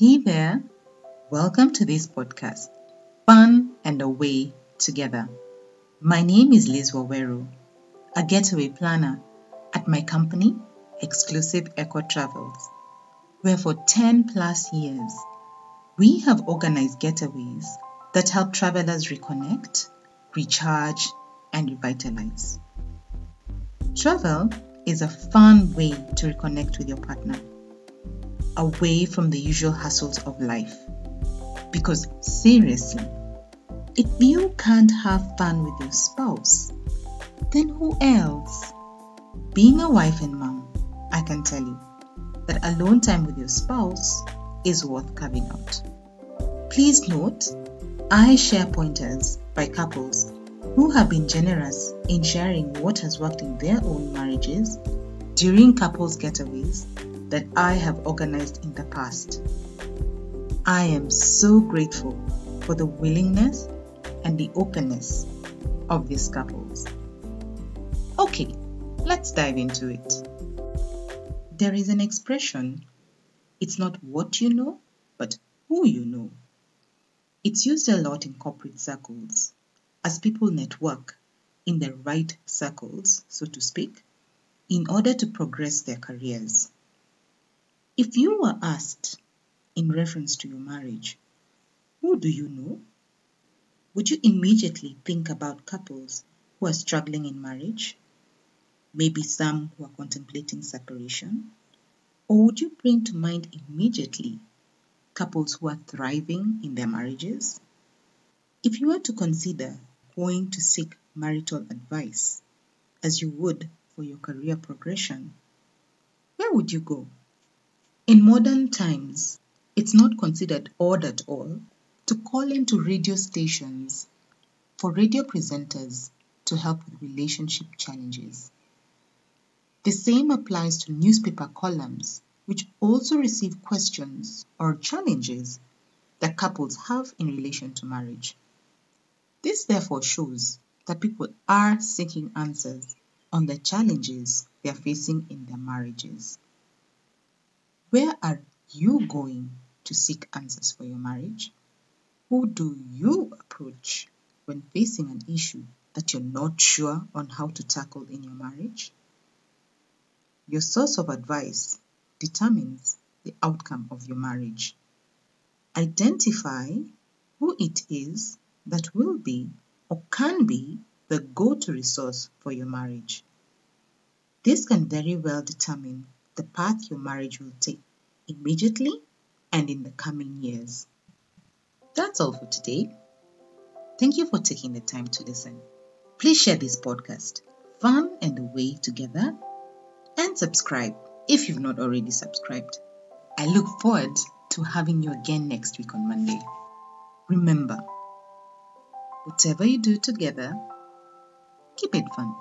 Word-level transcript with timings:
Hey 0.00 0.18
there, 0.18 0.62
welcome 1.28 1.72
to 1.72 1.84
this 1.84 2.06
podcast, 2.06 2.68
Fun 3.26 3.72
and 3.82 4.00
Away 4.00 4.54
Together. 4.78 5.28
My 6.00 6.22
name 6.22 6.52
is 6.52 6.68
Liz 6.68 6.92
Waweru, 6.92 7.48
a 8.14 8.22
getaway 8.22 8.68
planner 8.68 9.20
at 9.74 9.88
my 9.88 10.02
company, 10.02 10.54
Exclusive 11.02 11.70
Eco 11.76 12.02
Travels, 12.02 12.70
where 13.40 13.56
for 13.56 13.74
10 13.74 14.28
plus 14.32 14.72
years 14.72 15.12
we 15.96 16.20
have 16.20 16.46
organized 16.46 17.00
getaways 17.00 17.66
that 18.14 18.28
help 18.28 18.52
travelers 18.52 19.08
reconnect, 19.08 19.90
recharge, 20.36 21.08
and 21.52 21.70
revitalize. 21.70 22.60
Travel 23.96 24.50
is 24.86 25.02
a 25.02 25.08
fun 25.08 25.74
way 25.74 25.90
to 25.90 26.32
reconnect 26.32 26.78
with 26.78 26.86
your 26.86 26.98
partner 26.98 27.34
away 28.58 29.06
from 29.06 29.30
the 29.30 29.38
usual 29.38 29.72
hassles 29.72 30.26
of 30.26 30.40
life. 30.40 30.76
Because 31.70 32.08
seriously, 32.20 33.04
if 33.96 34.06
you 34.18 34.54
can't 34.58 34.92
have 35.02 35.36
fun 35.38 35.64
with 35.64 35.80
your 35.80 35.92
spouse, 35.92 36.72
then 37.52 37.68
who 37.68 37.96
else? 38.00 38.72
Being 39.54 39.80
a 39.80 39.90
wife 39.90 40.20
and 40.20 40.34
mom, 40.34 40.68
I 41.12 41.22
can 41.22 41.42
tell 41.42 41.60
you 41.60 41.78
that 42.46 42.64
alone 42.64 43.00
time 43.00 43.24
with 43.24 43.38
your 43.38 43.48
spouse 43.48 44.22
is 44.64 44.84
worth 44.84 45.14
carving 45.14 45.48
out. 45.50 45.82
Please 46.70 47.08
note, 47.08 47.44
I 48.10 48.36
share 48.36 48.66
pointers 48.66 49.38
by 49.54 49.68
couples 49.68 50.32
who 50.74 50.90
have 50.90 51.08
been 51.08 51.28
generous 51.28 51.92
in 52.08 52.22
sharing 52.22 52.72
what 52.74 52.98
has 53.00 53.18
worked 53.18 53.42
in 53.42 53.58
their 53.58 53.80
own 53.84 54.12
marriages 54.12 54.78
during 55.34 55.76
couples 55.76 56.16
getaways 56.16 56.86
that 57.30 57.46
I 57.56 57.74
have 57.74 58.06
organized 58.06 58.64
in 58.64 58.74
the 58.74 58.84
past. 58.84 59.42
I 60.66 60.84
am 60.84 61.10
so 61.10 61.60
grateful 61.60 62.18
for 62.62 62.74
the 62.74 62.86
willingness 62.86 63.68
and 64.24 64.36
the 64.38 64.50
openness 64.54 65.26
of 65.88 66.08
these 66.08 66.28
couples. 66.28 66.86
Okay, 68.18 68.54
let's 68.98 69.32
dive 69.32 69.56
into 69.56 69.88
it. 69.88 70.12
There 71.56 71.74
is 71.74 71.88
an 71.88 72.00
expression 72.00 72.84
it's 73.60 73.78
not 73.78 74.02
what 74.04 74.40
you 74.40 74.54
know, 74.54 74.78
but 75.16 75.36
who 75.68 75.86
you 75.86 76.04
know. 76.04 76.30
It's 77.42 77.66
used 77.66 77.88
a 77.88 77.96
lot 77.96 78.24
in 78.24 78.34
corporate 78.34 78.78
circles 78.78 79.52
as 80.04 80.20
people 80.20 80.50
network 80.50 81.18
in 81.66 81.80
the 81.80 81.92
right 81.94 82.36
circles, 82.46 83.24
so 83.28 83.46
to 83.46 83.60
speak, 83.60 84.04
in 84.68 84.86
order 84.88 85.12
to 85.12 85.26
progress 85.26 85.82
their 85.82 85.96
careers. 85.96 86.70
If 87.98 88.16
you 88.16 88.40
were 88.40 88.56
asked 88.62 89.18
in 89.74 89.90
reference 89.90 90.36
to 90.36 90.48
your 90.48 90.60
marriage, 90.60 91.18
who 92.00 92.16
do 92.16 92.28
you 92.28 92.48
know? 92.48 92.80
Would 93.92 94.08
you 94.08 94.20
immediately 94.22 94.96
think 95.04 95.28
about 95.28 95.66
couples 95.66 96.22
who 96.60 96.68
are 96.68 96.72
struggling 96.72 97.24
in 97.24 97.42
marriage? 97.42 97.98
Maybe 98.94 99.24
some 99.24 99.72
who 99.76 99.84
are 99.84 99.96
contemplating 99.96 100.62
separation? 100.62 101.50
Or 102.28 102.44
would 102.44 102.60
you 102.60 102.70
bring 102.70 103.02
to 103.02 103.16
mind 103.16 103.48
immediately 103.68 104.38
couples 105.14 105.54
who 105.54 105.68
are 105.68 105.80
thriving 105.88 106.60
in 106.62 106.76
their 106.76 106.86
marriages? 106.86 107.60
If 108.62 108.80
you 108.80 108.90
were 108.90 109.00
to 109.00 109.12
consider 109.12 109.76
going 110.14 110.52
to 110.52 110.60
seek 110.60 110.96
marital 111.16 111.66
advice 111.68 112.42
as 113.02 113.20
you 113.20 113.30
would 113.30 113.68
for 113.96 114.04
your 114.04 114.18
career 114.18 114.56
progression, 114.56 115.34
where 116.36 116.52
would 116.52 116.70
you 116.70 116.78
go? 116.78 117.08
In 118.08 118.24
modern 118.24 118.70
times, 118.70 119.38
it's 119.76 119.92
not 119.92 120.16
considered 120.16 120.70
odd 120.80 121.04
at 121.04 121.20
all 121.26 121.60
to 122.06 122.14
call 122.14 122.50
into 122.50 122.80
radio 122.82 123.16
stations 123.16 124.06
for 124.78 124.92
radio 124.92 125.24
presenters 125.24 126.08
to 126.46 126.56
help 126.56 126.80
with 126.86 127.02
relationship 127.02 127.66
challenges. 127.76 128.50
The 129.82 129.90
same 129.90 130.30
applies 130.30 130.78
to 130.84 130.92
newspaper 130.92 131.48
columns, 131.48 132.22
which 132.46 132.66
also 132.80 133.18
receive 133.18 133.60
questions 133.60 134.46
or 134.58 134.76
challenges 134.76 135.60
that 136.20 136.38
couples 136.38 136.76
have 136.88 137.12
in 137.18 137.26
relation 137.26 137.74
to 137.74 137.84
marriage. 137.84 138.38
This 139.42 139.66
therefore 139.66 140.02
shows 140.02 140.58
that 140.86 141.00
people 141.00 141.28
are 141.46 141.78
seeking 141.82 142.32
answers 142.34 142.96
on 143.30 143.44
the 143.44 143.58
challenges 143.58 144.48
they 144.62 144.70
are 144.70 144.74
facing 144.86 145.26
in 145.28 145.44
their 145.44 145.58
marriages. 145.58 146.38
Where 147.90 148.14
are 148.22 148.42
you 148.70 149.06
going 149.06 149.50
to 149.84 149.94
seek 149.94 150.28
answers 150.34 150.72
for 150.72 150.84
your 150.84 150.98
marriage? 150.98 151.52
Who 152.28 152.46
do 152.46 152.76
you 152.90 153.32
approach 153.40 154.08
when 154.44 154.60
facing 154.74 155.10
an 155.10 155.22
issue 155.26 155.64
that 155.94 156.12
you're 156.12 156.20
not 156.22 156.60
sure 156.60 157.02
on 157.14 157.30
how 157.30 157.46
to 157.48 157.62
tackle 157.62 158.04
in 158.10 158.22
your 158.24 158.34
marriage? 158.34 158.92
Your 160.46 160.60
source 160.60 160.98
of 160.98 161.08
advice 161.08 161.80
determines 162.18 162.98
the 163.24 163.34
outcome 163.42 163.88
of 163.90 164.06
your 164.06 164.18
marriage. 164.18 164.76
Identify 165.74 166.68
who 167.38 167.56
it 167.58 167.82
is 167.88 168.36
that 168.66 168.94
will 168.94 169.16
be 169.16 169.48
or 169.88 170.02
can 170.10 170.44
be 170.44 170.78
the 171.08 171.20
go 171.20 171.54
to 171.54 171.72
resource 171.72 172.28
for 172.40 172.52
your 172.52 172.66
marriage. 172.66 173.24
This 174.42 174.66
can 174.66 174.88
very 174.88 175.16
well 175.16 175.42
determine 175.42 176.06
the 176.38 176.44
path 176.44 176.88
your 176.88 177.00
marriage 177.00 177.40
will 177.40 177.52
take 177.58 177.80
immediately 178.28 178.92
and 179.52 179.68
in 179.68 179.82
the 179.82 179.90
coming 179.90 180.40
years. 180.40 180.86
That's 181.96 182.20
all 182.20 182.32
for 182.32 182.46
today. 182.46 182.94
Thank 183.98 184.18
you 184.18 184.26
for 184.26 184.38
taking 184.38 184.72
the 184.72 184.80
time 184.80 185.08
to 185.08 185.24
listen. 185.24 185.60
Please 186.16 186.40
share 186.40 186.54
this 186.54 186.78
podcast, 186.80 187.42
Fun 187.80 188.18
and 188.22 188.38
Away 188.38 188.78
Together, 188.80 189.34
and 190.16 190.38
subscribe 190.38 190.94
if 191.28 191.48
you've 191.48 191.58
not 191.58 191.80
already 191.80 192.12
subscribed. 192.12 192.78
I 193.36 193.46
look 193.46 193.66
forward 193.82 194.16
to 194.50 194.62
having 194.62 195.02
you 195.02 195.10
again 195.10 195.48
next 195.48 195.76
week 195.76 195.92
on 195.92 196.06
Monday. 196.06 196.38
Remember, 197.28 197.78
whatever 199.24 199.66
you 199.66 199.78
do 199.78 199.98
together, 199.98 200.54
keep 201.76 201.96
it 201.96 202.04
fun. 202.14 202.32